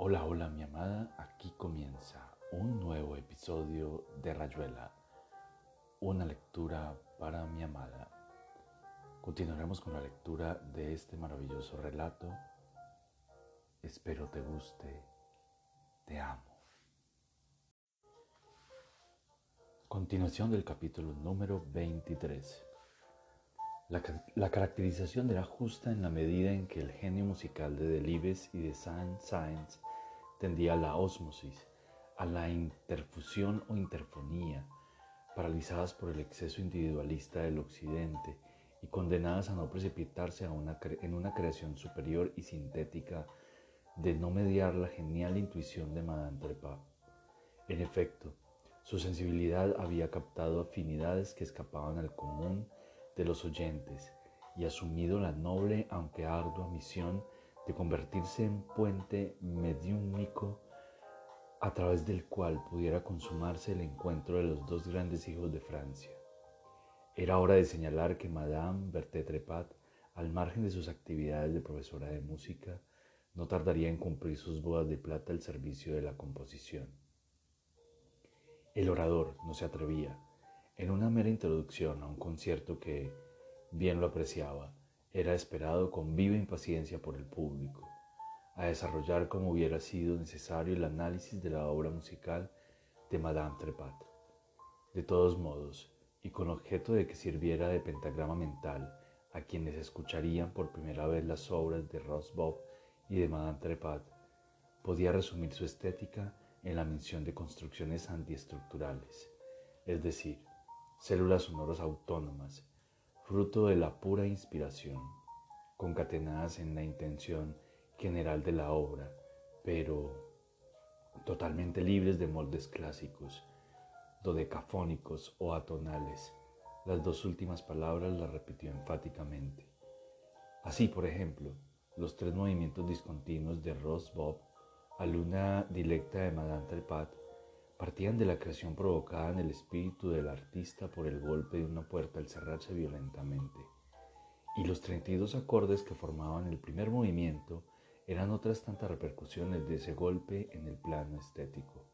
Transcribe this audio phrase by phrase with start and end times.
[0.00, 2.20] Hola, hola mi amada, aquí comienza
[2.52, 4.92] un nuevo episodio de Rayuela,
[5.98, 8.08] una lectura para mi amada.
[9.20, 12.32] Continuaremos con la lectura de este maravilloso relato.
[13.82, 15.02] Espero te guste,
[16.06, 16.44] te amo.
[19.88, 22.64] Continuación del capítulo número 23.
[23.88, 24.00] La,
[24.36, 28.60] la, caracterización era justa en la medida en que el genio musical de Delibes y
[28.60, 29.80] de Saint-Saëns
[30.38, 31.68] tendía a la ósmosis,
[32.16, 34.66] a la interfusión o interfonía,
[35.34, 38.38] paralizadas por el exceso individualista del Occidente
[38.82, 43.26] y condenadas a no precipitarse a en una creación superior y sintética
[43.96, 46.78] de no mediar la genial intuición de Madame Trepa.
[47.68, 48.32] En efecto,
[48.84, 52.68] su sensibilidad había captado afinidades que escapaban al común
[53.16, 54.12] de los oyentes
[54.56, 57.24] y asumido la noble aunque ardua misión
[57.68, 60.58] de convertirse en puente mediúmico
[61.60, 66.10] a través del cual pudiera consumarse el encuentro de los dos grandes hijos de Francia.
[67.14, 69.70] Era hora de señalar que Madame Berthe Trepat,
[70.14, 72.80] al margen de sus actividades de profesora de música,
[73.34, 76.88] no tardaría en cumplir sus bodas de plata al servicio de la composición.
[78.74, 80.18] El orador no se atrevía,
[80.78, 83.12] en una mera introducción a un concierto que,
[83.72, 84.72] bien lo apreciaba,
[85.20, 87.88] era esperado con viva impaciencia por el público,
[88.54, 92.52] a desarrollar como hubiera sido necesario el análisis de la obra musical
[93.10, 93.94] de Madame Trepat.
[94.94, 98.96] De todos modos, y con objeto de que sirviera de pentagrama mental
[99.32, 102.60] a quienes escucharían por primera vez las obras de Rosbob
[103.08, 104.02] y de Madame Trepat,
[104.82, 106.32] podía resumir su estética
[106.62, 109.32] en la mención de construcciones antiestructurales,
[109.84, 110.38] es decir,
[111.00, 112.67] células sonoras autónomas,
[113.28, 115.02] fruto de la pura inspiración,
[115.76, 117.58] concatenadas en la intención
[117.98, 119.12] general de la obra,
[119.62, 120.14] pero
[121.26, 123.44] totalmente libres de moldes clásicos,
[124.24, 126.32] dodecafónicos o atonales.
[126.86, 129.68] Las dos últimas palabras las repitió enfáticamente.
[130.64, 131.52] Así, por ejemplo,
[131.98, 134.38] los tres movimientos discontinuos de Ross Bob
[134.98, 137.17] a luna dilecta de Madame Trepat
[137.78, 141.88] partían de la creación provocada en el espíritu del artista por el golpe de una
[141.88, 143.60] puerta al cerrarse violentamente.
[144.56, 147.62] Y los 32 acordes que formaban el primer movimiento
[148.08, 151.84] eran otras tantas repercusiones de ese golpe en el plano estético.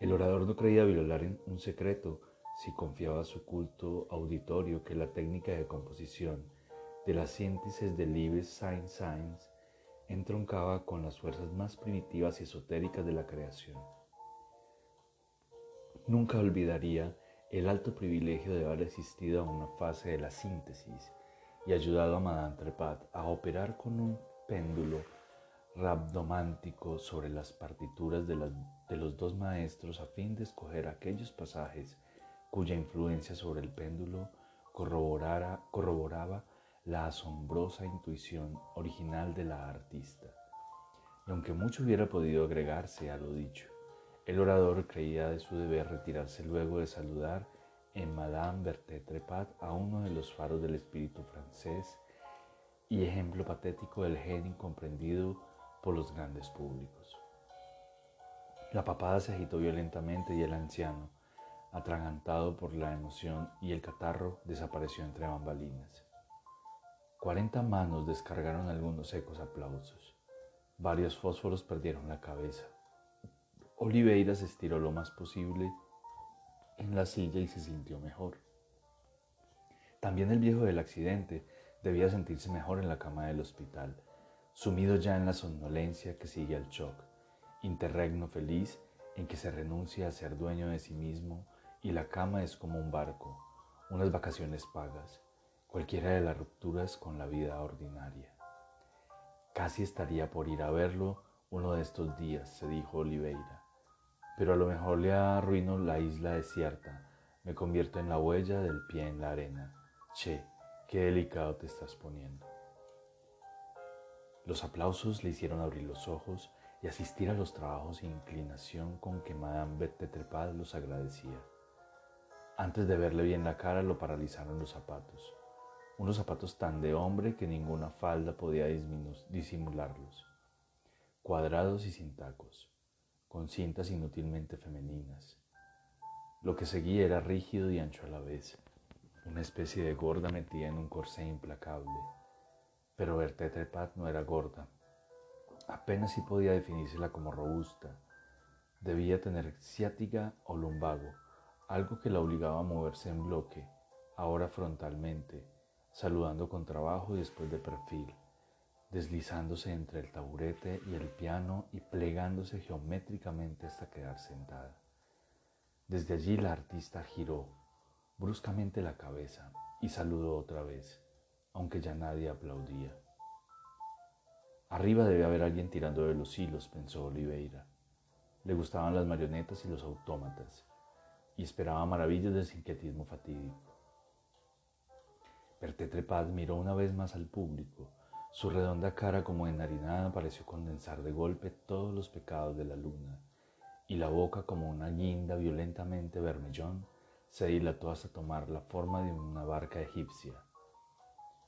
[0.00, 2.22] El orador no creía violar un secreto
[2.64, 6.42] si confiaba a su culto auditorio que la técnica de composición
[7.06, 9.52] de las síntesis de Libes Saint-Saëns
[10.08, 13.76] entroncaba con las fuerzas más primitivas y esotéricas de la creación.
[16.08, 17.16] Nunca olvidaría
[17.50, 21.10] el alto privilegio de haber asistido a una fase de la síntesis
[21.66, 24.98] y ayudado a Madame Trepat a operar con un péndulo
[25.74, 28.36] rabdomántico sobre las partituras de,
[28.88, 31.96] de, los dos maestros a fin de escoger aquellos pasajes
[32.50, 34.30] cuya influencia sobre el péndulo
[34.72, 36.44] corroboraba
[36.84, 40.28] la asombrosa intuición original de la artista.
[41.26, 43.75] Y aunque mucho hubiera podido agregarse a lo dicho,
[44.26, 47.46] el orador creía de su deber retirarse luego de saludar
[47.94, 51.96] en Madame Berthe Trepat a uno de los faros del espíritu francés
[52.88, 55.40] y ejemplo patético del genio incomprendido
[55.80, 57.16] por los grandes públicos.
[58.72, 61.08] La papada se agitó violentamente y el anciano,
[61.70, 66.04] atragantado por la emoción y el catarro, desapareció entre bambalinas.
[67.20, 70.16] Cuarenta manos descargaron algunos secos aplausos.
[70.78, 72.66] Varios fósforos perdieron la cabeza.
[73.78, 75.70] Oliveira se estiró lo más posible
[76.78, 78.40] en la silla y se sintió mejor.
[80.00, 81.46] También el viejo del accidente
[81.82, 83.94] debía sentirse mejor en la cama del hospital,
[84.54, 86.94] sumido ya en la somnolencia que sigue al shock,
[87.60, 88.80] interregno feliz
[89.14, 91.46] en que se renuncia a ser dueño de sí mismo
[91.82, 93.38] y la cama es como un barco,
[93.90, 95.20] unas vacaciones pagas,
[95.66, 98.34] cualquiera de las rupturas con la vida ordinaria.
[99.54, 103.55] Casi estaría por ir a verlo uno de estos días, se dijo Oliveira
[104.36, 107.08] pero a lo mejor le arruino la isla desierta,
[107.42, 109.74] me convierto en la huella del pie en la arena.
[110.14, 110.44] Che,
[110.88, 112.46] qué delicado te estás poniendo.
[114.44, 116.52] Los aplausos le hicieron abrir los ojos
[116.82, 121.40] y asistir a los trabajos e inclinación con que Madame Bettetrepad los agradecía.
[122.58, 125.34] Antes de verle bien la cara lo paralizaron los zapatos,
[125.98, 128.66] unos zapatos tan de hombre que ninguna falda podía
[129.30, 130.26] disimularlos,
[131.22, 132.75] cuadrados y sin tacos
[133.28, 135.38] con cintas inútilmente femeninas.
[136.42, 138.58] Lo que seguía era rígido y ancho a la vez,
[139.24, 141.90] una especie de gorda metida en un corsé implacable.
[142.96, 144.68] Pero Berthe Trepat no era gorda,
[145.68, 147.98] Apenas si podía definírsela como robusta.
[148.80, 151.12] Debía tener ciática o lumbago,
[151.66, 153.66] algo que la obligaba a moverse en bloque,
[154.16, 155.44] ahora frontalmente,
[155.90, 158.14] saludando con trabajo y después de perfil,
[158.90, 164.76] deslizándose entre el taburete y el piano y plegándose geométricamente hasta quedar sentada.
[165.88, 167.46] Desde allí la artista giró
[168.18, 171.02] bruscamente la cabeza y saludó otra vez,
[171.52, 172.92] aunque ya nadie aplaudía.
[174.68, 177.66] Arriba debe haber alguien tirando de los hilos, pensó Oliveira.
[178.44, 180.66] Le gustaban las marionetas y los autómatas,
[181.36, 183.76] y esperaba maravillas del sinquetismo fatídico.
[185.60, 187.90] Pertetrepad miró una vez más al público.
[188.36, 193.18] Su redonda cara como enharinada pareció condensar de golpe todos los pecados de la luna,
[193.88, 196.84] y la boca como una guinda violentamente vermellón
[197.30, 200.34] se dilató hasta tomar la forma de una barca egipcia.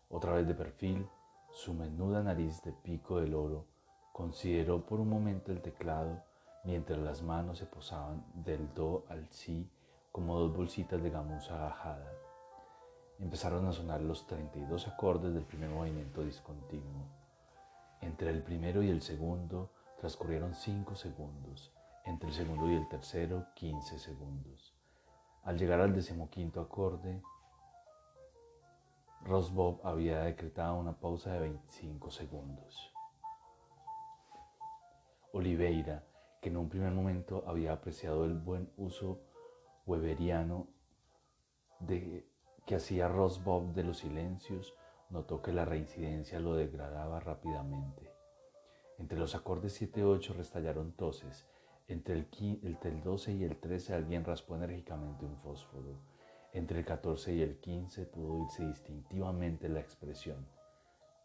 [0.09, 1.07] Otra vez de perfil,
[1.51, 3.67] su menuda nariz de pico del oro
[4.15, 6.23] consideró por un momento el teclado
[6.65, 9.71] mientras las manos se posaban del do al si
[10.11, 12.28] como dos bolsitas de gamuza ajada.
[13.19, 17.07] Empezaron a sonar los 32 acordes del primer movimiento discontinuo.
[18.01, 21.73] Entre el primero y el segundo transcurrieron 5 segundos,
[22.05, 24.75] entre el segundo y el tercero 15 segundos.
[25.43, 27.21] Al llegar al decimoquinto acorde,
[29.23, 32.93] Rosbob había decretado una pausa de 25 segundos.
[35.33, 36.05] Oliveira
[36.41, 39.21] que en un primer momento había apreciado el buen uso
[39.87, 40.69] weberiano
[41.81, 42.28] de,
[42.69, 44.75] que hacía Rosbob de los silencios,
[45.09, 48.13] notó que la reincidencia lo degradaba rápidamente.
[48.99, 51.47] Entre los acordes 7-8 restallaron toses,
[51.89, 52.29] entre el,
[52.63, 55.99] entre el 12 y el 13 alguien raspó enérgicamente un fósforo,
[56.53, 60.47] entre el 14 y el 15 pudo oírse distintivamente la expresión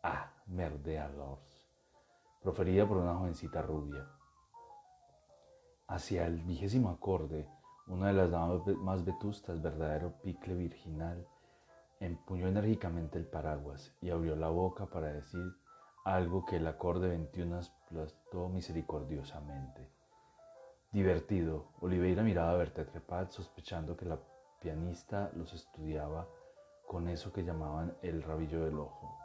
[0.01, 1.67] Ah, merdeadors,
[2.41, 4.07] proferida por una jovencita rubia.
[5.89, 7.49] Hacia el vigésimo acorde,
[7.87, 11.27] una de las damas más vetustas, verdadero picle virginal,
[12.05, 15.45] empuñó enérgicamente el paraguas y abrió la boca para decir
[16.03, 19.89] algo que el acorde 21 aplastó misericordiosamente.
[20.91, 24.19] Divertido, Oliveira miraba a Berta Trepat sospechando que la
[24.59, 26.27] pianista los estudiaba
[26.85, 29.17] con eso que llamaban el rabillo del ojo.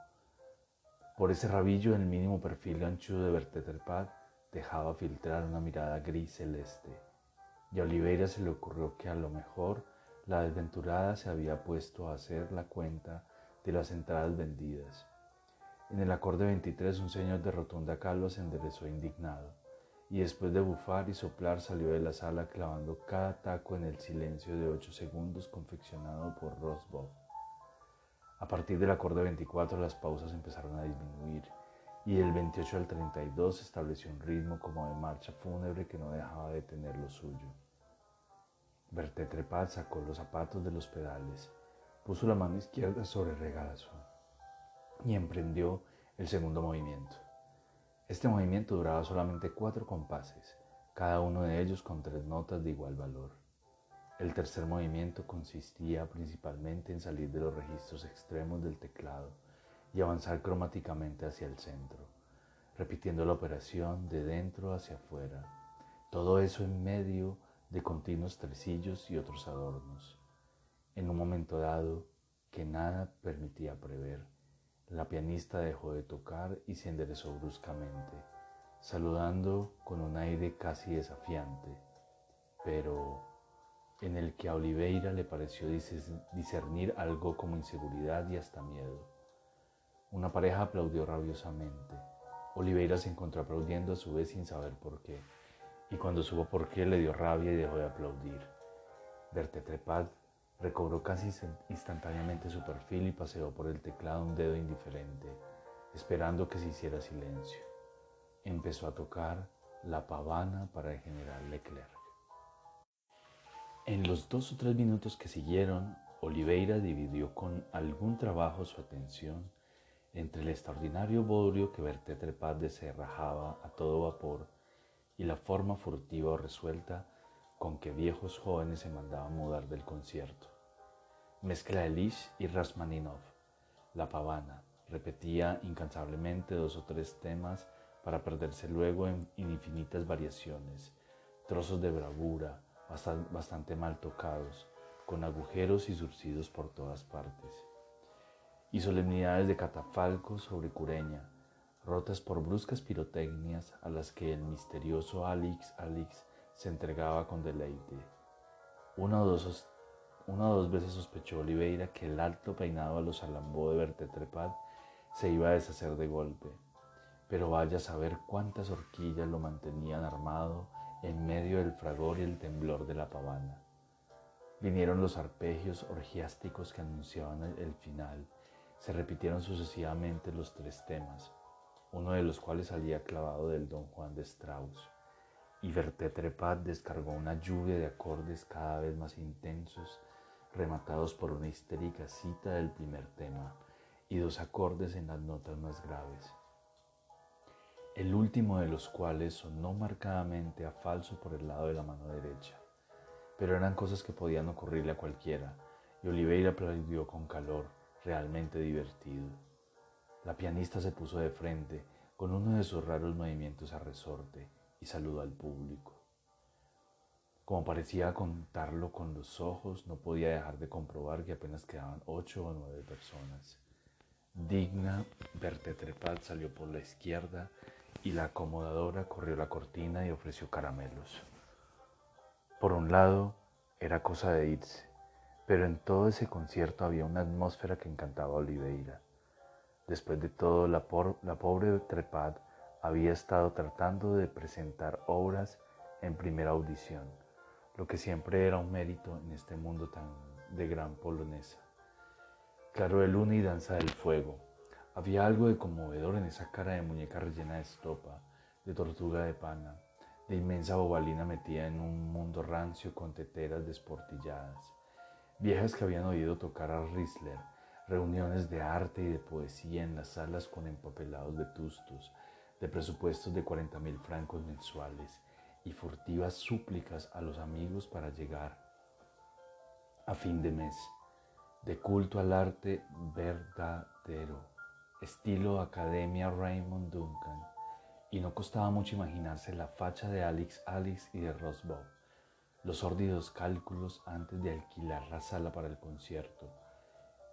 [1.16, 4.08] Por ese rabillo, el mínimo perfil ganchudo de Berta Trepat
[4.52, 6.96] dejaba filtrar una mirada gris celeste,
[7.72, 9.84] y a Oliveira se le ocurrió que a lo mejor
[10.28, 13.24] la desventurada se había puesto a hacer la cuenta
[13.64, 15.06] de las entradas vendidas.
[15.88, 19.54] En el acorde 23 un señor de rotunda calva se enderezó indignado,
[20.10, 23.98] y después de bufar y soplar salió de la sala clavando cada taco en el
[23.98, 27.08] silencio de ocho segundos confeccionado por Rosbob.
[28.40, 31.42] A partir del acorde 24 las pausas empezaron a disminuir
[32.04, 36.50] y del 28 al 32 estableció un ritmo como de marcha fúnebre que no dejaba
[36.50, 37.54] de tener lo suyo.
[38.90, 39.28] Berté
[39.68, 41.50] sacó los zapatos de los pedales,
[42.04, 43.90] puso la mano izquierda sobre el regazo
[45.04, 45.82] y emprendió
[46.16, 47.14] el segundo movimiento.
[48.08, 50.56] Este movimiento duraba solamente cuatro compases,
[50.94, 53.30] cada uno de ellos con tres notas de igual valor.
[54.18, 59.30] El tercer movimiento consistía principalmente en salir de los registros extremos del teclado
[59.92, 62.00] y avanzar cromáticamente hacia el centro,
[62.78, 65.44] repitiendo la operación de dentro hacia afuera,
[66.10, 67.36] todo eso en medio
[67.70, 70.18] de continuos tresillos y otros adornos.
[70.94, 72.06] En un momento dado,
[72.50, 74.26] que nada permitía prever,
[74.88, 78.16] la pianista dejó de tocar y se enderezó bruscamente,
[78.80, 81.68] saludando con un aire casi desafiante,
[82.64, 83.22] pero
[84.00, 89.06] en el que a Oliveira le pareció discernir algo como inseguridad y hasta miedo.
[90.10, 91.94] Una pareja aplaudió rabiosamente.
[92.54, 95.20] Oliveira se encontró aplaudiendo a su vez sin saber por qué,
[95.90, 98.40] y cuando supo por qué le dio rabia y dejó de aplaudir.
[99.32, 100.06] Bertetrepad
[100.60, 101.30] recobró casi
[101.68, 105.28] instantáneamente su perfil y paseó por el teclado un dedo indiferente,
[105.94, 107.60] esperando que se hiciera silencio.
[108.44, 109.48] Empezó a tocar
[109.84, 111.88] la pavana para el general Leclerc.
[113.86, 119.50] En los dos o tres minutos que siguieron, Oliveira dividió con algún trabajo su atención
[120.12, 124.46] entre el extraordinario bodrio que Berté Trepad deserrajaba a todo vapor
[125.18, 127.06] y la forma furtiva o resuelta
[127.58, 130.46] con que viejos jóvenes se mandaban mudar del concierto.
[131.42, 133.20] Mezcla de Lish y Rasmaninov.
[133.92, 137.68] La pavana repetía incansablemente dos o tres temas
[138.02, 140.94] para perderse luego en infinitas variaciones,
[141.46, 142.62] trozos de bravura
[143.30, 144.66] bastante mal tocados,
[145.04, 147.68] con agujeros y surcidos por todas partes
[148.70, 151.30] y solemnidades de catafalcos sobre cureña,
[151.88, 157.96] rotas por bruscas pirotecnias a las que el misterioso Alex Alex se entregaba con deleite.
[158.98, 159.66] Una o dos,
[160.26, 164.54] una o dos veces sospechó Oliveira que el alto peinado a los alambó de Bertetrepat
[165.14, 166.50] se iba a deshacer de golpe,
[167.26, 170.68] pero vaya a saber cuántas horquillas lo mantenían armado
[171.02, 173.62] en medio del fragor y el temblor de la pavana.
[174.60, 178.26] Vinieron los arpegios orgiásticos que anunciaban el final.
[178.78, 181.32] Se repitieron sucesivamente los tres temas,
[181.92, 184.90] uno de los cuales salía clavado del Don Juan de Strauss.
[185.62, 190.00] Y Vertetrepat descargó una lluvia de acordes cada vez más intensos,
[190.54, 193.54] rematados por una histérica cita del primer tema
[194.08, 196.32] y dos acordes en las notas más graves.
[197.96, 202.06] El último de los cuales sonó marcadamente a falso por el lado de la mano
[202.08, 202.56] derecha
[203.38, 205.54] pero eran cosas que podían ocurrirle a cualquiera,
[206.02, 207.66] y Oliveira aplaudió con calor,
[208.04, 209.28] realmente divertido.
[210.24, 211.84] La pianista se puso de frente
[212.16, 214.48] con uno de sus raros movimientos a resorte
[214.80, 215.94] y saludó al público.
[217.44, 222.44] Como parecía contarlo con los ojos, no podía dejar de comprobar que apenas quedaban ocho
[222.44, 223.58] o nueve personas.
[224.34, 227.50] Digna Bertetrepat salió por la izquierda
[228.02, 231.22] y la acomodadora corrió la cortina y ofreció caramelos.
[232.60, 233.34] Por un lado,
[233.80, 234.84] era cosa de irse,
[235.46, 239.00] pero en todo ese concierto había una atmósfera que encantaba a Oliveira.
[239.88, 242.34] Después de todo, la, pobre Trepad
[242.82, 245.58] había estado tratando de presentar obras
[246.02, 247.08] en primera audición,
[247.76, 250.04] lo que siempre era un mérito en este mundo tan
[250.50, 251.58] de gran polonesa.
[252.74, 254.36] Claro de luna y danza del fuego.
[254.94, 258.20] Había algo de conmovedor en esa cara de muñeca rellena de estopa,
[258.66, 259.80] de tortuga de pana,
[260.28, 264.58] de inmensa bobalina metida en un mundo rancio con teteras desportilladas,
[265.38, 267.38] viejas que habían oído tocar a Risler,
[267.88, 272.12] reuniones de arte y de poesía en las salas con empapelados de tustos,
[272.60, 275.20] de presupuestos de 40 mil francos mensuales
[275.64, 278.58] y furtivas súplicas a los amigos para llegar
[280.06, 280.76] a fin de mes,
[281.62, 282.82] de culto al arte
[283.14, 284.40] verdadero,
[285.02, 287.42] estilo Academia Raymond Duncan,
[288.10, 291.84] y no costaba mucho imaginarse la facha de Alex Alex y de Rosbow,
[292.64, 296.50] los sórdidos cálculos antes de alquilar la sala para el concierto,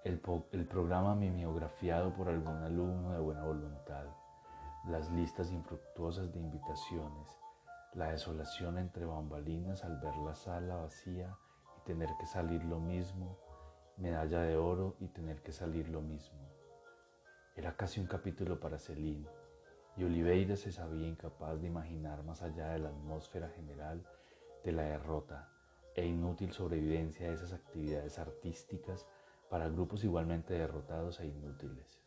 [0.06, 0.20] el,
[0.68, 4.06] programa mimeografiado por algún alumno de buena voluntad,
[4.88, 7.28] las listas infructuosas de invitaciones,
[7.96, 11.36] la desolación entre bambalinas al ver la sala vacía
[11.80, 13.36] y tener que salir lo mismo,
[13.98, 16.38] medalla de oro y tener que salir lo mismo.
[17.56, 19.28] Era casi un capítulo para Celine
[19.98, 24.06] y Oliveira se sabía incapaz de imaginar más allá de la atmósfera general
[24.64, 25.50] de la derrota
[25.96, 29.08] e inútil sobrevivencia de esas actividades artísticas
[29.50, 32.02] para grupos igualmente derrotados e inútiles.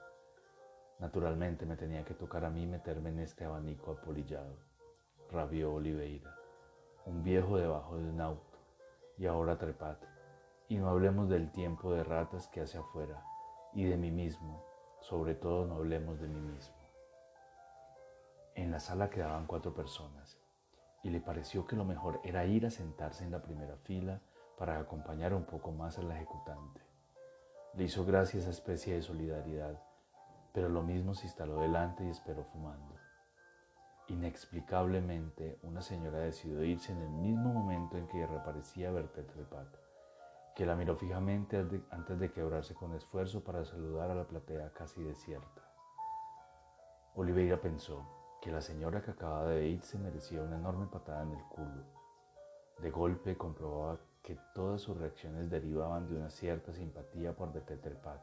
[0.99, 4.57] Naturalmente me tenía que tocar a mí meterme en este abanico apolillado,
[5.31, 6.35] rabió Oliveira,
[7.07, 8.59] un viejo debajo de un auto,
[9.17, 10.07] y ahora trepate,
[10.69, 13.25] y no hablemos del tiempo de ratas que hace afuera,
[13.73, 14.65] y de mí mismo,
[15.01, 16.75] sobre todo no hablemos de mí mismo.
[18.55, 20.37] En la sala quedaban cuatro personas
[21.05, 24.21] y le pareció que lo mejor era ir a sentarse en la primera fila
[24.59, 26.81] para acompañar un poco más al ejecutante.
[27.79, 29.81] Le hizo gracia esa especie de solidaridad,
[30.53, 32.97] pero lo mismo se instaló delante y esperó fumando.
[34.09, 39.69] Inexplicablemente, una señora decidió irse en el mismo momento en que reaparecía Bertet Trepat,
[40.57, 41.57] que la miró fijamente
[41.91, 45.63] antes de quebrarse con esfuerzo para saludar a la platea casi desierta.
[47.15, 48.05] Oliveira pensó,
[48.43, 51.85] que la señora que acababa de irse merecía una enorme patada en el culo.
[52.81, 58.21] De golpe comprobaba que todas sus reacciones derivaban de una cierta simpatía por Pat,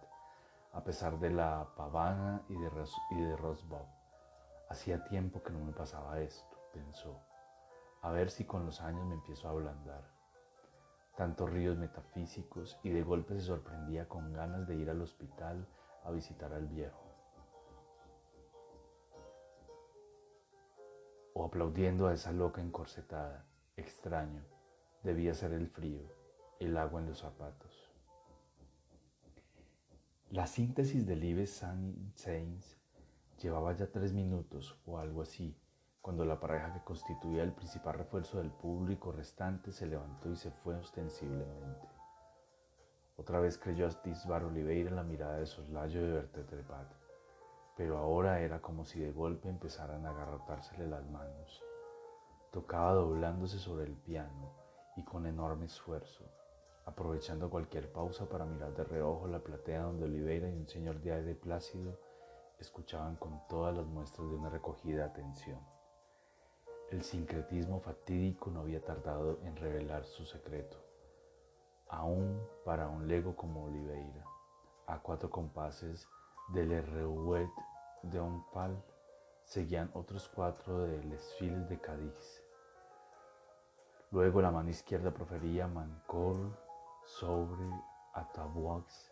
[0.74, 2.70] a pesar de la pavana y de,
[3.10, 3.88] y de Rosbow.
[4.70, 7.20] Hacía tiempo que no me pasaba esto, pensó.
[8.04, 10.04] A ver si con los años me empiezo a ablandar.
[11.18, 15.68] Tantos ríos metafísicos y de golpe se sorprendía con ganas de ir al hospital
[16.04, 17.02] a visitar al viejo.
[21.38, 23.44] o aplaudiendo a esa loca encorsetada.
[23.76, 24.42] Extraño,
[25.06, 26.02] debía ser el frío,
[26.60, 27.92] el agua en los zapatos.
[30.32, 32.76] La síntesis del Ives Saint-Saëns
[33.40, 35.56] llevaba ya tres minutos o algo así,
[36.02, 40.50] cuando la pareja que constituía el principal refuerzo del público restante se levantó y se
[40.50, 41.88] fue ostensiblemente.
[43.16, 47.06] Otra vez creyó atisbar Oliveira la mirada de soslayo de Bertetrepat
[47.78, 51.62] pero ahora era como si de golpe empezaran a agarrotársele las manos.
[52.52, 54.65] Tocaba doblándose sobre el piano
[54.96, 56.26] y con enorme esfuerzo,
[56.86, 61.12] aprovechando cualquier pausa para mirar de reojo la platea donde Oliveira y un señor de
[61.12, 62.00] aire plácido
[62.60, 65.60] escuchaban con todas las muestras de una recogida atención.
[66.92, 70.78] El sincretismo fatídico no había tardado en revelar su secreto,
[71.90, 74.24] aún para un lego como Oliveira,
[74.88, 76.08] a cuatro compases
[76.54, 77.50] del Erreuet
[78.04, 78.84] de un pal
[79.46, 82.45] seguían otros cuatro de Les Files de Cádiz.
[84.12, 86.38] Luego la mano izquierda profería Mancor
[87.04, 87.68] sobre
[88.14, 89.12] Ataboix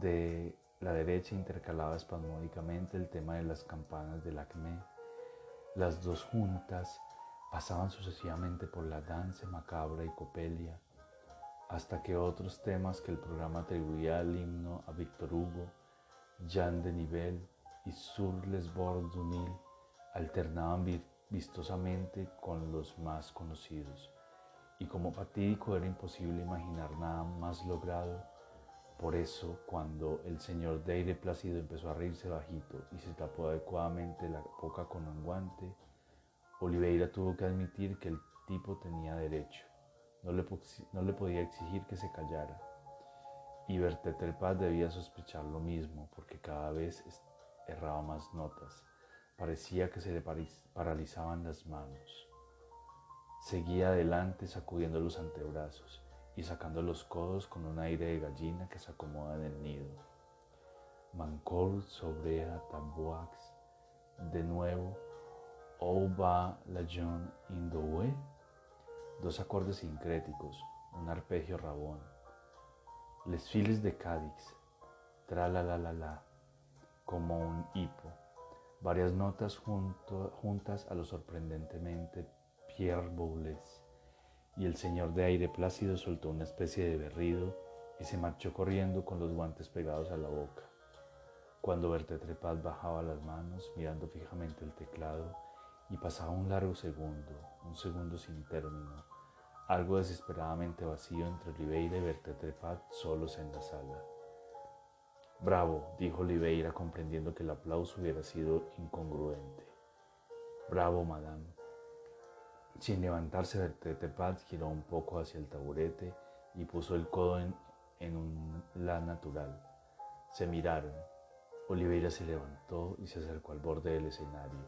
[0.00, 4.78] de la derecha intercalaba espasmódicamente el tema de las campanas del acme.
[5.76, 7.00] Las dos juntas
[7.50, 10.78] pasaban sucesivamente por la danza macabra y copelia,
[11.68, 15.70] hasta que otros temas que el programa atribuía al himno a Víctor Hugo,
[16.46, 17.48] Jean de Nivel
[17.86, 19.60] y Sur les Bords du
[20.12, 20.84] alternaban
[21.30, 24.13] vistosamente con los más conocidos.
[24.84, 28.22] Y como fatídico era imposible imaginar nada más logrado,
[28.98, 33.48] por eso cuando el señor de aire plácido empezó a reírse bajito y se tapó
[33.48, 35.74] adecuadamente la boca con un guante,
[36.60, 39.64] Oliveira tuvo que admitir que el tipo tenía derecho.
[40.22, 40.44] No le,
[40.92, 42.60] no le podía exigir que se callara.
[43.68, 47.02] Y Bertetelpaz debía sospechar lo mismo, porque cada vez
[47.68, 48.84] erraba más notas.
[49.38, 50.22] Parecía que se le
[50.74, 52.33] paralizaban las manos.
[53.44, 56.00] Seguía adelante sacudiendo los antebrazos
[56.34, 59.84] y sacando los codos con un aire de gallina que se acomoda en el nido.
[61.12, 63.36] Mancor sobre Ataboax,
[64.32, 64.96] de nuevo,
[65.78, 68.14] O va la John Indowe,
[69.20, 70.58] dos acordes sincréticos,
[70.94, 72.00] un arpegio rabón.
[73.26, 74.56] Les files de Cádiz,
[75.26, 76.22] tra la la la la,
[77.04, 78.10] como un hipo,
[78.80, 82.26] varias notas juntas a lo sorprendentemente
[82.78, 87.56] Y el señor de aire plácido soltó una especie de berrido
[88.00, 90.62] y se marchó corriendo con los guantes pegados a la boca.
[91.60, 95.34] Cuando Berté Trepaz bajaba las manos mirando fijamente el teclado
[95.88, 97.32] y pasaba un largo segundo,
[97.64, 99.04] un segundo sin término,
[99.68, 104.02] algo desesperadamente vacío entre Oliveira y Berté Trepaz solos en la sala.
[105.40, 109.64] Bravo, dijo Oliveira comprendiendo que el aplauso hubiera sido incongruente.
[110.68, 111.53] Bravo, madame.
[112.84, 116.12] Sin levantarse, Bertetepat giró un poco hacia el taburete
[116.54, 117.54] y puso el codo en,
[118.14, 119.58] un la natural.
[120.30, 120.92] Se miraron.
[121.70, 124.60] Oliveira se levantó y se acercó al borde del escenario.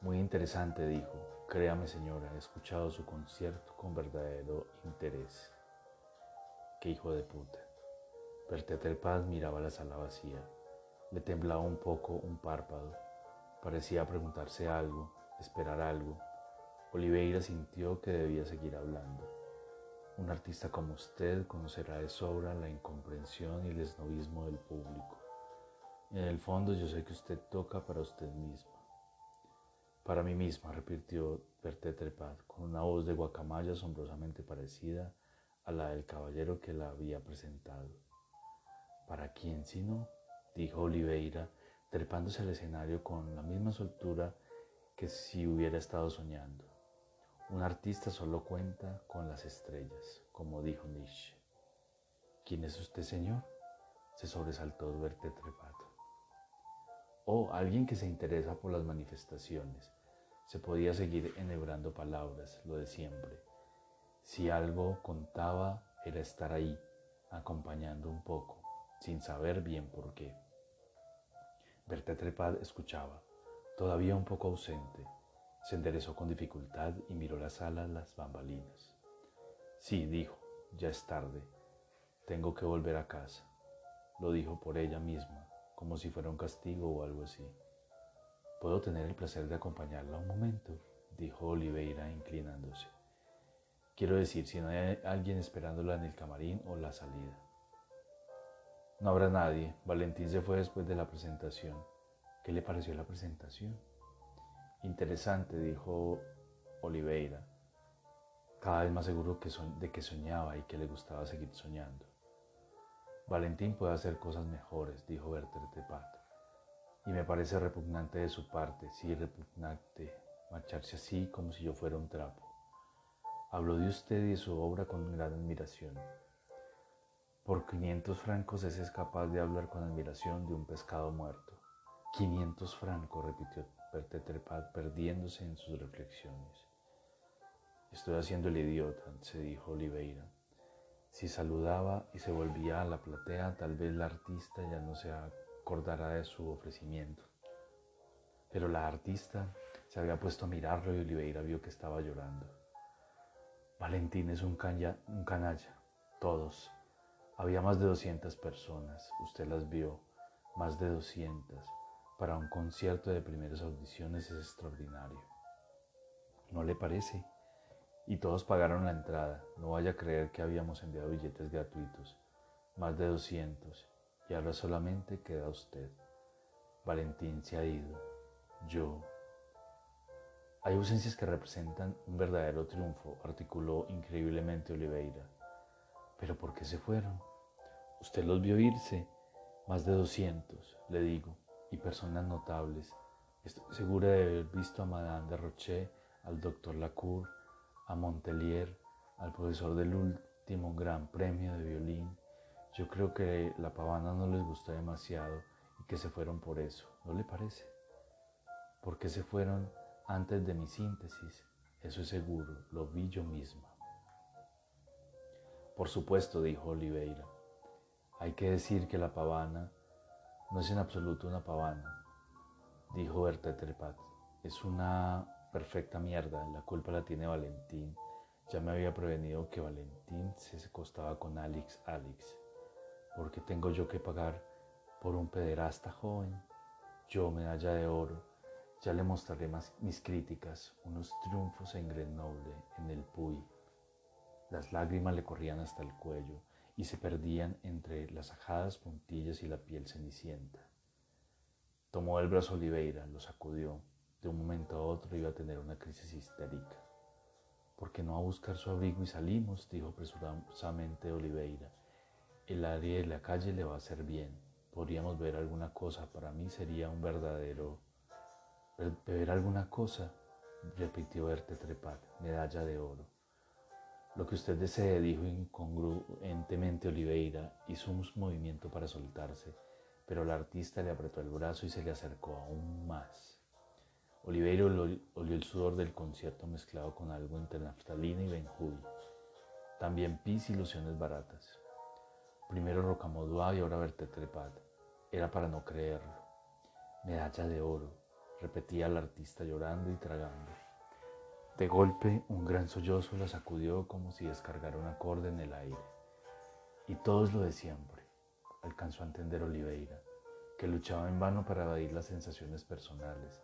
[0.00, 1.46] Muy interesante, dijo.
[1.48, 5.52] Créame, señora, he escuchado su concierto con verdadero interés.
[6.80, 7.60] Qué hijo de puta.
[8.50, 10.42] Bertetepat miraba la sala vacía.
[11.12, 12.96] Le temblaba un poco un párpado.
[13.62, 16.18] Parecía preguntarse algo, esperar algo,
[16.96, 19.22] Oliveira sintió que debía seguir hablando.
[20.16, 25.18] Un artista como usted conocerá de sobra la incomprensión y el esnovismo del público.
[26.12, 28.72] En el fondo yo sé que usted toca para usted misma.
[30.04, 35.12] Para mí misma, repitió Berté Trepad, con una voz de guacamaya asombrosamente parecida
[35.66, 37.90] a la del caballero que la había presentado.
[39.06, 40.08] ¿Para quién sino?
[40.54, 41.50] dijo Oliveira,
[41.90, 44.34] trepándose al escenario con la misma soltura
[44.96, 46.75] que si hubiera estado soñando.
[47.48, 51.32] Un artista solo cuenta con las estrellas, como dijo Nietzsche.
[52.44, 53.44] ¿Quién es usted, señor?
[54.16, 55.94] Se sobresaltó verte Trepato.
[57.24, 59.92] Oh, alguien que se interesa por las manifestaciones.
[60.48, 63.40] Se podía seguir enhebrando palabras, lo de siempre.
[64.22, 66.76] Si algo contaba, era estar ahí,
[67.30, 68.60] acompañando un poco,
[69.00, 70.34] sin saber bien por qué.
[71.86, 73.22] Berté Trepad escuchaba,
[73.78, 75.04] todavía un poco ausente,
[75.66, 78.94] se enderezó con dificultad y miró la sala las bambalinas.
[79.80, 80.38] Sí, dijo,
[80.76, 81.42] ya es tarde.
[82.24, 83.44] Tengo que volver a casa.
[84.20, 87.44] Lo dijo por ella misma, como si fuera un castigo o algo así.
[88.60, 90.78] ¿Puedo tener el placer de acompañarla un momento?
[91.18, 92.86] dijo Oliveira inclinándose.
[93.96, 97.36] Quiero decir, si no hay alguien esperándola en el camarín o la salida.
[99.00, 99.74] No habrá nadie.
[99.84, 101.76] Valentín se fue después de la presentación.
[102.44, 103.76] ¿Qué le pareció la presentación?
[104.82, 106.20] Interesante, dijo
[106.82, 107.44] Oliveira,
[108.60, 109.38] cada vez más seguro
[109.80, 112.04] de que soñaba y que le gustaba seguir soñando.
[113.26, 116.04] Valentín puede hacer cosas mejores, dijo Werther Tepat,
[117.06, 120.12] y me parece repugnante de su parte, sí repugnante,
[120.52, 122.42] marcharse así como si yo fuera un trapo.
[123.50, 125.98] Habló de usted y de su obra con gran admiración.
[127.44, 131.58] Por 500 francos ese es capaz de hablar con admiración de un pescado muerto.
[132.14, 133.64] 500 francos, repitió
[134.72, 136.66] Perdiéndose en sus reflexiones.
[137.92, 140.24] Estoy haciendo el idiota, se dijo Oliveira.
[141.10, 145.10] Si saludaba y se volvía a la platea, tal vez la artista ya no se
[145.10, 147.22] acordara de su ofrecimiento.
[148.50, 149.54] Pero la artista
[149.88, 152.46] se había puesto a mirarlo y Oliveira vio que estaba llorando.
[153.78, 154.58] Valentín es un,
[155.06, 155.80] un canalla,
[156.20, 156.70] todos.
[157.38, 160.00] Había más de 200 personas, usted las vio,
[160.56, 161.64] más de 200.
[162.18, 165.22] Para un concierto de primeras audiciones es extraordinario.
[166.50, 167.22] ¿No le parece?
[168.06, 169.44] Y todos pagaron la entrada.
[169.58, 172.16] No vaya a creer que habíamos enviado billetes gratuitos.
[172.76, 173.86] Más de 200.
[174.30, 175.90] Y ahora solamente queda usted.
[176.86, 178.00] Valentín se ha ido.
[178.66, 179.02] Yo.
[180.62, 185.28] Hay ausencias que representan un verdadero triunfo, articuló increíblemente Oliveira.
[186.18, 187.20] Pero ¿por qué se fueron?
[188.00, 189.06] Usted los vio irse.
[189.66, 191.36] Más de 200, le digo,
[191.76, 192.90] y personas notables.
[193.44, 197.28] Estoy segura de haber visto a Madame de Rocher, al doctor Lacour,
[197.86, 198.76] a Montelier,
[199.18, 202.16] al profesor del último gran premio de violín.
[202.74, 205.42] Yo creo que la pavana no les gustó demasiado
[205.78, 207.64] y que se fueron por eso, ¿no le parece?
[208.82, 209.70] ¿Por qué se fueron
[210.06, 211.44] antes de mi síntesis?
[211.82, 213.68] Eso es seguro, lo vi yo misma.
[215.76, 217.26] Por supuesto, dijo Oliveira.
[218.18, 219.70] Hay que decir que la pavana
[220.50, 222.04] no es en absoluto una pavana,
[222.94, 223.96] dijo Berta Trepat.
[224.44, 227.96] Es una perfecta mierda, la culpa la tiene Valentín.
[228.52, 232.36] Ya me había prevenido que Valentín se acostaba con Alex Alex.
[233.16, 234.40] ¿Por qué tengo yo que pagar
[235.00, 236.40] por un pederasta joven?
[237.08, 238.22] Yo, medalla de oro,
[238.82, 243.44] ya le mostraré más mis críticas, unos triunfos en Grenoble, en el Puy.
[244.50, 246.40] Las lágrimas le corrían hasta el cuello
[246.76, 250.60] y se perdían entre las ajadas puntillas y la piel cenicienta.
[251.90, 253.80] Tomó el brazo Oliveira, lo sacudió,
[254.22, 256.76] de un momento a otro iba a tener una crisis histérica.
[257.76, 259.68] ¿Por qué no a buscar su abrigo y salimos?
[259.70, 261.70] dijo presurosamente Oliveira.
[262.46, 264.30] El área de la calle le va a hacer bien.
[264.72, 266.06] Podríamos ver alguna cosa.
[266.12, 267.78] Para mí sería un verdadero...
[269.06, 270.12] ¿Beber alguna cosa?
[270.76, 273.15] repitió Erte Trepat, medalla de oro.
[274.16, 279.54] Lo que usted desee, dijo incongruentemente Oliveira, hizo un movimiento para soltarse,
[280.06, 283.38] pero el artista le apretó el brazo y se le acercó aún más.
[284.24, 288.78] Oliveira olió el sudor del concierto mezclado con algo entre naftalina y benjuy.
[289.78, 291.60] También pis y lociones baratas.
[292.48, 294.52] Primero Rocamodua y ahora Trepat.
[295.12, 296.14] Era para no creerlo.
[297.04, 297.92] Medalla de oro,
[298.40, 300.65] repetía el artista llorando y tragando.
[301.58, 305.84] De golpe, un gran sollozo la sacudió como si descargara un acorde en el aire.
[306.86, 308.02] Y todo es lo de siempre,
[308.62, 310.00] alcanzó a entender Oliveira,
[310.58, 313.42] que luchaba en vano para evadir las sensaciones personales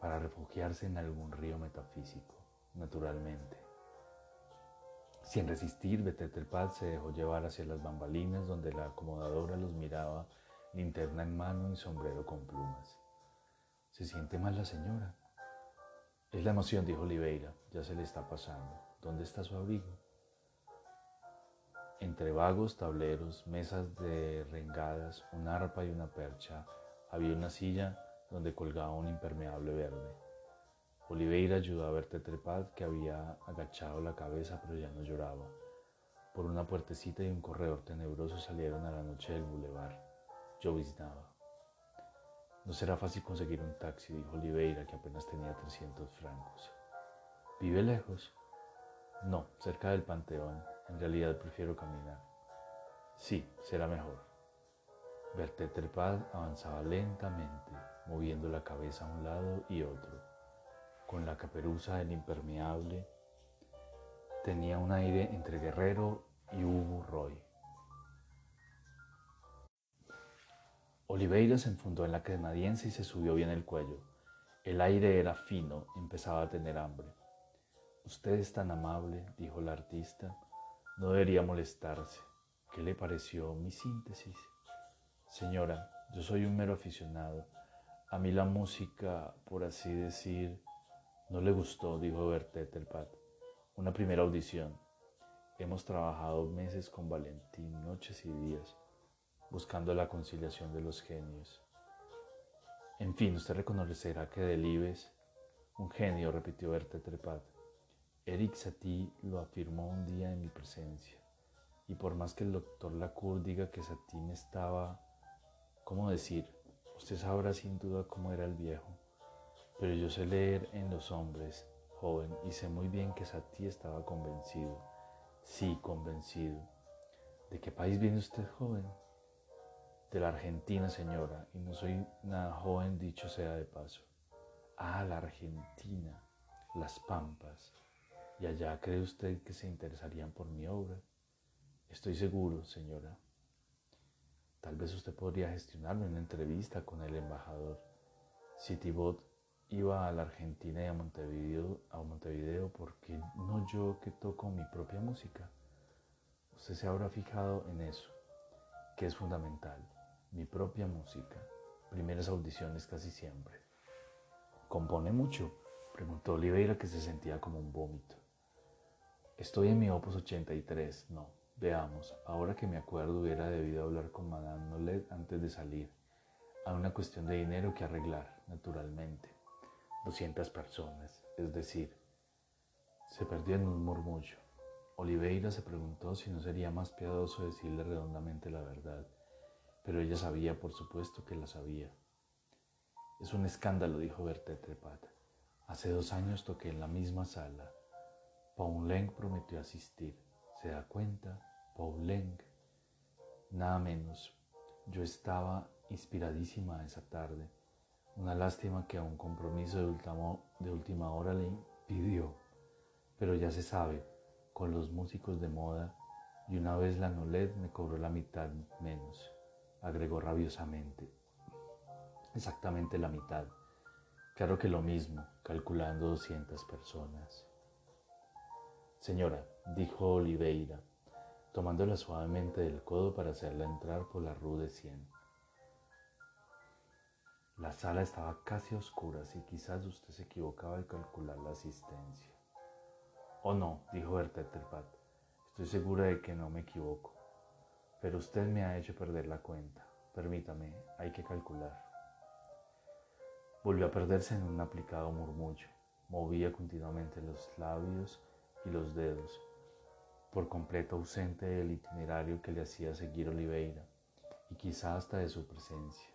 [0.00, 2.34] para refugiarse en algún río metafísico,
[2.74, 3.58] naturalmente.
[5.22, 10.26] Sin resistir, Betetelpad se dejó llevar hacia las bambalinas donde la acomodadora los miraba,
[10.72, 12.98] linterna en mano y sombrero con plumas.
[13.90, 15.14] ¿Se siente mal la señora?
[16.32, 18.80] Es la emoción, dijo Oliveira, ya se le está pasando.
[19.02, 19.98] ¿Dónde está su abrigo?
[21.98, 26.64] Entre vagos tableros, mesas de rengadas, un arpa y una percha,
[27.10, 27.98] había una silla
[28.30, 30.14] donde colgaba un impermeable verde.
[31.08, 35.48] Oliveira ayudó a ver Tetrepad, que había agachado la cabeza pero ya no lloraba.
[36.32, 40.00] Por una puertecita y un corredor tenebroso salieron a la noche del bulevar.
[40.60, 41.29] Lloviznaba.
[42.64, 46.72] No será fácil conseguir un taxi, dijo Oliveira, que apenas tenía 300 francos.
[47.60, 48.34] ¿Vive lejos?
[49.24, 50.62] No, cerca del Panteón.
[50.88, 52.20] En realidad prefiero caminar.
[53.16, 54.24] Sí, será mejor.
[55.34, 57.72] Bertetrepad avanzaba lentamente
[58.06, 60.20] moviendo la cabeza a un lado y otro.
[61.06, 63.06] Con la caperuza del impermeable
[64.44, 67.38] tenía un aire entre guerrero y Hugo Roy.
[71.10, 74.00] Oliveira se enfundó en la canadiense y se subió bien el cuello.
[74.64, 77.08] El aire era fino, empezaba a tener hambre.
[78.04, 80.36] Usted es tan amable, dijo la artista,
[80.98, 82.20] no debería molestarse.
[82.74, 84.36] ¿Qué le pareció mi síntesis?
[85.28, 87.46] Señora, yo soy un mero aficionado
[88.12, 90.60] a mí la música, por así decir,
[91.28, 93.08] no le gustó, dijo Bertettelpat.
[93.76, 94.76] Una primera audición.
[95.60, 98.76] Hemos trabajado meses con Valentín, noches y días,
[99.50, 101.60] buscando la conciliación de los genios.
[102.98, 105.12] En fin, usted reconocerá que Delibes,
[105.78, 107.42] un genio, repitió Bertettelpat.
[108.26, 111.18] Eric Satie lo afirmó un día en mi presencia.
[111.88, 115.00] Y por más que el doctor Lacour diga que Satie estaba,
[115.84, 116.46] ¿cómo decir?,
[117.00, 118.98] Usted sabrá sin duda cómo era el viejo,
[119.78, 124.04] pero yo sé leer en los hombres, joven, y sé muy bien que Satie estaba
[124.04, 124.78] convencido,
[125.42, 126.60] sí, convencido.
[127.48, 128.84] ¿De qué país viene usted, joven?
[130.10, 134.02] De la Argentina, señora, y no soy nada joven, dicho sea de paso.
[134.76, 136.20] Ah, la Argentina,
[136.74, 137.72] las Pampas.
[138.40, 140.96] ¿Y allá cree usted que se interesarían por mi obra?
[141.88, 143.16] Estoy seguro, señora.
[144.60, 147.80] Tal vez usted podría gestionarme una entrevista con el embajador.
[148.58, 149.22] Si Tibot
[149.68, 154.50] iba a la Argentina y a Montevideo, a Montevideo, ¿por qué no yo que toco
[154.50, 155.48] mi propia música?
[156.56, 158.10] Usted se habrá fijado en eso,
[158.96, 159.80] que es fundamental,
[160.32, 161.36] mi propia música,
[161.90, 163.58] primeras audiciones casi siempre.
[164.68, 165.52] ¿Compone mucho?
[165.92, 168.14] Preguntó Oliveira que se sentía como un vómito.
[169.36, 171.28] Estoy en mi opus 83, no.
[171.56, 175.90] Veamos, ahora que me acuerdo hubiera debido hablar con Madame Nolet antes de salir.
[176.64, 179.28] Hay una cuestión de dinero que arreglar, naturalmente.
[180.04, 181.94] 200 personas, es decir,
[183.08, 184.38] se perdió en un murmullo.
[184.96, 189.06] Oliveira se preguntó si no sería más piadoso decirle redondamente la verdad,
[189.84, 191.90] pero ella sabía, por supuesto, que la sabía.
[193.20, 195.04] Es un escándalo, dijo Berté Trepat.
[195.66, 197.70] Hace dos años toqué en la misma sala.
[198.56, 200.18] Paulenc prometió asistir.
[200.60, 201.40] ¿Se da cuenta?
[201.76, 202.42] Paulenc.
[203.50, 204.34] Nada menos.
[204.86, 207.48] Yo estaba inspiradísima esa tarde.
[208.16, 209.96] Una lástima que a un compromiso de,
[210.58, 212.34] de última hora le impidió.
[213.18, 214.04] Pero ya se sabe,
[214.52, 215.96] con los músicos de moda,
[216.48, 219.32] y una vez la Nolet me cobró la mitad menos,
[219.82, 221.10] agregó rabiosamente.
[222.34, 223.46] Exactamente la mitad.
[224.36, 227.46] Claro que lo mismo, calculando 200 personas.
[228.98, 230.80] Señora, dijo Oliveira,
[231.52, 235.08] tomándola suavemente del codo para hacerla entrar por la rue de Cien.
[237.58, 242.34] La sala estaba casi oscura, y quizás usted se equivocaba al calcular la asistencia.
[243.42, 244.86] Oh no, dijo Bertetterpat,
[245.50, 247.19] estoy segura de que no me equivoco.
[248.00, 249.86] Pero usted me ha hecho perder la cuenta.
[250.14, 251.78] Permítame, hay que calcular.
[253.62, 255.68] Volvió a perderse en un aplicado murmullo.
[256.08, 258.20] Movía continuamente los labios
[258.64, 259.40] y los dedos,
[260.32, 263.84] por completo ausente del itinerario que le hacía seguir Oliveira
[264.50, 266.08] y quizá hasta de su presencia.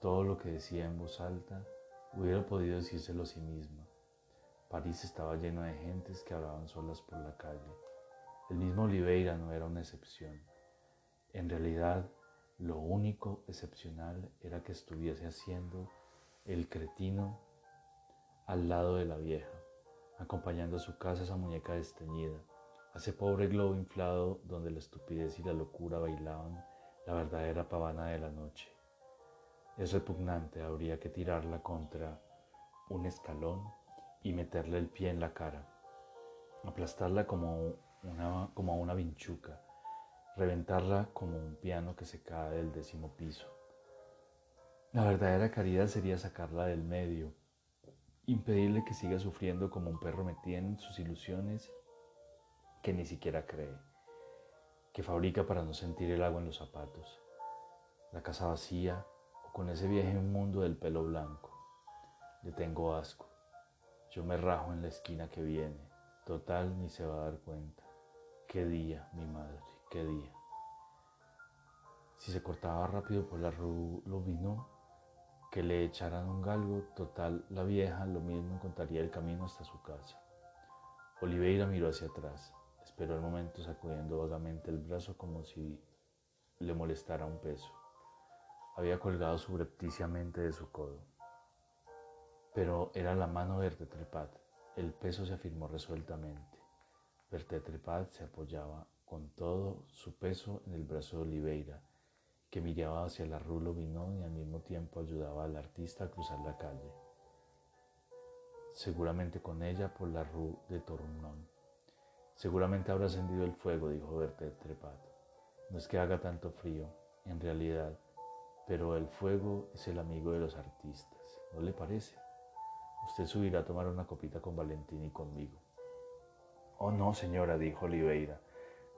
[0.00, 1.66] Todo lo que decía en voz alta
[2.12, 3.84] hubiera podido decírselo a sí misma.
[4.68, 7.74] París estaba lleno de gentes que hablaban solas por la calle.
[8.50, 10.47] El mismo Oliveira no era una excepción.
[11.32, 12.08] En realidad,
[12.58, 15.88] lo único excepcional era que estuviese haciendo
[16.44, 17.38] el cretino
[18.46, 19.58] al lado de la vieja
[20.18, 22.38] acompañando a su casa esa muñeca desteñida,
[22.92, 26.64] a ese pobre globo inflado donde la estupidez y la locura bailaban
[27.06, 28.68] la verdadera pavana de la noche.
[29.76, 32.20] Es repugnante, habría que tirarla contra
[32.90, 33.62] un escalón
[34.22, 35.64] y meterle el pie en la cara,
[36.64, 39.62] aplastarla como una, como una vinchuca,
[40.38, 43.46] reventarla como un piano que se cae del décimo piso.
[44.92, 47.34] La verdadera caridad sería sacarla del medio,
[48.26, 51.70] impedirle que siga sufriendo como un perro metido en sus ilusiones
[52.82, 53.76] que ni siquiera cree,
[54.92, 57.20] que fabrica para no sentir el agua en los zapatos,
[58.12, 59.04] la casa vacía
[59.46, 61.50] o con ese viaje mundo del pelo blanco.
[62.42, 63.26] Le tengo asco.
[64.12, 65.88] Yo me rajo en la esquina que viene.
[66.24, 67.82] Total, ni se va a dar cuenta.
[68.46, 69.58] Qué día, mi madre,
[69.90, 70.32] qué día.
[72.18, 74.68] Si se cortaba rápido por la rue vino
[75.50, 79.80] que le echaran un galgo, total, la vieja lo mismo encontraría el camino hasta su
[79.82, 80.20] casa.
[81.22, 82.52] Oliveira miró hacia atrás,
[82.84, 85.80] esperó el momento sacudiendo vagamente el brazo como si
[86.58, 87.72] le molestara un peso.
[88.76, 91.00] Había colgado subrepticiamente de su codo.
[92.54, 94.30] Pero era la mano de Trepat.
[94.76, 96.58] El peso se afirmó resueltamente.
[97.30, 101.80] Trepat se apoyaba con todo su peso en el brazo de Oliveira
[102.50, 106.40] que miraba hacia la Rulo Vinón y al mismo tiempo ayudaba al artista a cruzar
[106.40, 106.92] la calle.
[108.72, 111.46] Seguramente con ella por la Rue de Tournon.
[112.36, 114.98] Seguramente habrá encendido el fuego, dijo Bertet Trepat.
[115.70, 116.86] No es que haga tanto frío,
[117.26, 117.98] en realidad,
[118.66, 122.16] pero el fuego es el amigo de los artistas, ¿no le parece?
[123.08, 125.58] Usted subirá a tomar una copita con Valentín y conmigo.
[126.78, 128.40] Oh, no, señora, dijo Oliveira,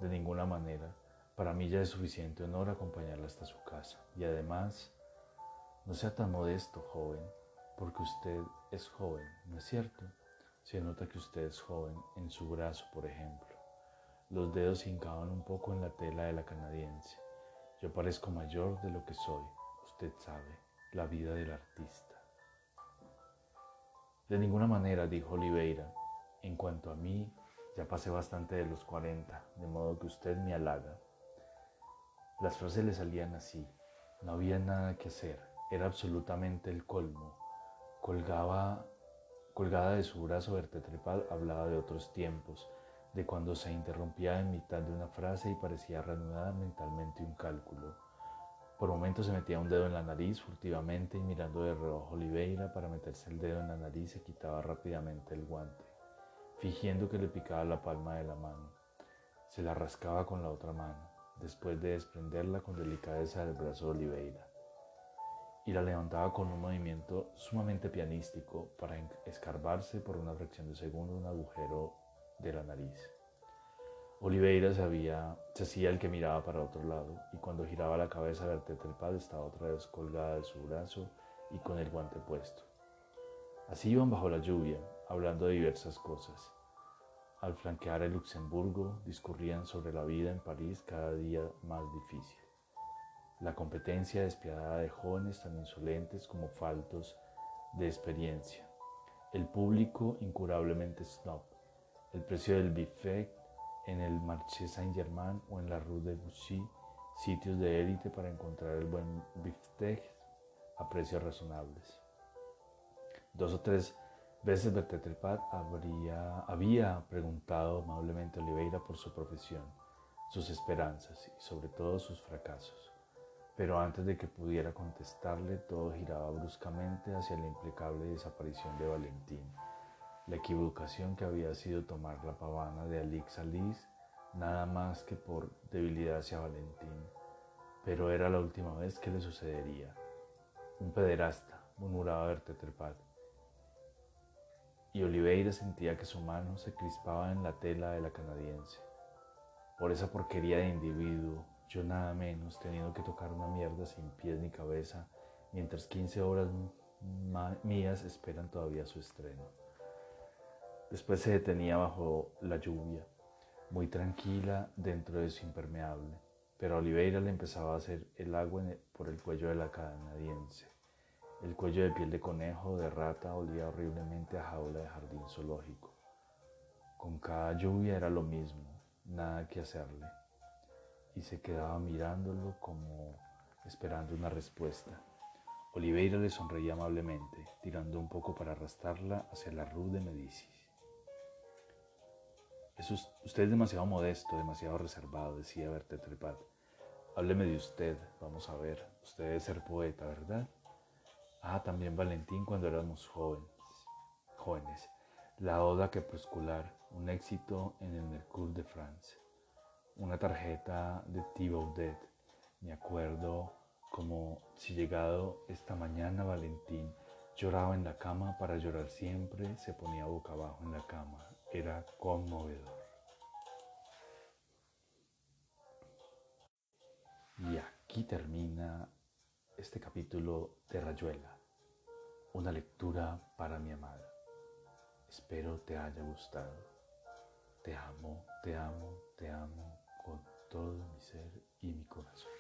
[0.01, 0.95] de ninguna manera.
[1.37, 3.99] Para mí ya es suficiente honor acompañarla hasta su casa.
[4.17, 4.93] Y además,
[5.87, 7.21] no sea tan modesto, joven,
[7.77, 10.05] porque usted es joven, ¿no es cierto?
[10.63, 13.49] Se nota que usted es joven en su brazo, por ejemplo.
[14.31, 17.17] Los dedos hincaban un poco en la tela de la canadiense.
[17.81, 19.43] Yo parezco mayor de lo que soy.
[19.87, 20.59] Usted sabe,
[20.93, 22.17] la vida del artista.
[24.29, 25.93] De ninguna manera, dijo Oliveira.
[26.43, 27.33] En cuanto a mí,
[27.81, 30.99] ya pasé bastante de los 40, de modo que usted me halaga.
[32.43, 33.67] Las frases le salían así,
[34.21, 35.41] no había nada que hacer,
[35.71, 37.39] era absolutamente el colmo.
[38.03, 38.85] Colgaba,
[39.55, 42.69] colgada de su brazo vertebral hablaba de otros tiempos,
[43.15, 47.97] de cuando se interrumpía en mitad de una frase y parecía reanudar mentalmente un cálculo.
[48.79, 52.75] Por momentos se metía un dedo en la nariz furtivamente y mirando de reojo Oliveira
[52.75, 55.90] para meterse el dedo en la nariz se quitaba rápidamente el guante,
[56.61, 58.71] fingiendo que le picaba la palma de la mano.
[59.49, 63.91] Se la rascaba con la otra mano, después de desprenderla con delicadeza del brazo de
[63.93, 64.47] Oliveira,
[65.65, 71.15] y la levantaba con un movimiento sumamente pianístico para escarbarse por una fracción de segundo
[71.15, 71.95] un agujero
[72.39, 73.11] de la nariz.
[74.21, 75.15] Oliveira se,
[75.55, 79.15] se hacía el que miraba para otro lado y cuando giraba la cabeza del tetrepad
[79.15, 81.09] estaba otra vez colgada de su brazo
[81.51, 82.63] y con el guante puesto.
[83.71, 84.79] Así iban bajo la lluvia,
[85.11, 86.53] hablando de diversas cosas.
[87.41, 92.39] Al flanquear el Luxemburgo, discurrían sobre la vida en París cada día más difícil.
[93.41, 97.19] La competencia despiadada de jóvenes tan insolentes como faltos
[97.73, 98.65] de experiencia.
[99.33, 101.43] El público incurablemente snob.
[102.13, 103.35] El precio del buffet
[103.89, 106.63] en el Marché Saint-Germain o en la Rue de Bussy,
[107.17, 110.09] sitios de élite para encontrar el buen biftec
[110.79, 112.01] a precios razonables.
[113.35, 113.97] Dos o tres
[114.43, 119.65] veces Bertetrepat habría, había preguntado amablemente a Oliveira por su profesión,
[120.31, 122.93] sus esperanzas y sobre todo sus fracasos.
[123.57, 129.53] Pero antes de que pudiera contestarle, todo giraba bruscamente hacia la impecable desaparición de Valentín
[130.31, 133.85] la equivocación que había sido tomar la pavana de Alix Alice
[134.35, 137.05] nada más que por debilidad hacia Valentín,
[137.85, 139.93] pero era la última vez que le sucedería.
[140.79, 142.97] Un pederasta, murmuraba Bertetrepat,
[144.93, 148.81] y Oliveira sentía que su mano se crispaba en la tela de la canadiense.
[149.79, 154.41] Por esa porquería de individuo, yo nada menos teniendo que tocar una mierda sin pies
[154.41, 155.09] ni cabeza,
[155.53, 156.49] mientras 15 horas
[157.63, 159.45] mías esperan todavía su estreno.
[160.91, 163.07] Después se detenía bajo la lluvia,
[163.71, 166.19] muy tranquila dentro de su impermeable,
[166.59, 170.69] pero a Oliveira le empezaba a hacer el agua por el cuello de la canadiense.
[171.43, 175.95] El cuello de piel de conejo de rata olía horriblemente a jaula de jardín zoológico.
[176.99, 180.07] Con cada lluvia era lo mismo, nada que hacerle,
[181.17, 183.19] y se quedaba mirándolo como
[183.65, 185.03] esperando una respuesta.
[185.75, 190.61] Oliveira le sonreía amablemente, tirando un poco para arrastrarla hacia la rue de Medici
[193.25, 196.37] usted es demasiado modesto, demasiado reservado, decía Bertet Trepat.
[197.17, 198.85] Hábleme de usted, vamos a ver.
[199.03, 200.49] Usted debe ser poeta, ¿verdad?
[201.43, 203.51] Ah, también Valentín cuando éramos jóvenes.
[204.37, 204.91] Jóvenes.
[205.39, 209.17] La Oda Crepuscular, un éxito en el Mercure de France.
[209.97, 211.99] Una tarjeta de Thibaudet.
[212.61, 213.55] Me acuerdo
[213.91, 216.95] como si llegado esta mañana Valentín
[217.37, 221.85] lloraba en la cama para llorar siempre, se ponía boca abajo en la cama era
[221.99, 222.81] conmovedor.
[227.39, 228.89] Y aquí termina
[229.61, 231.37] este capítulo de Rayuela,
[232.33, 234.07] una lectura para mi amada.
[235.07, 236.57] Espero te haya gustado.
[237.63, 240.19] Te amo, te amo, te amo con
[240.49, 242.40] todo mi ser y mi corazón.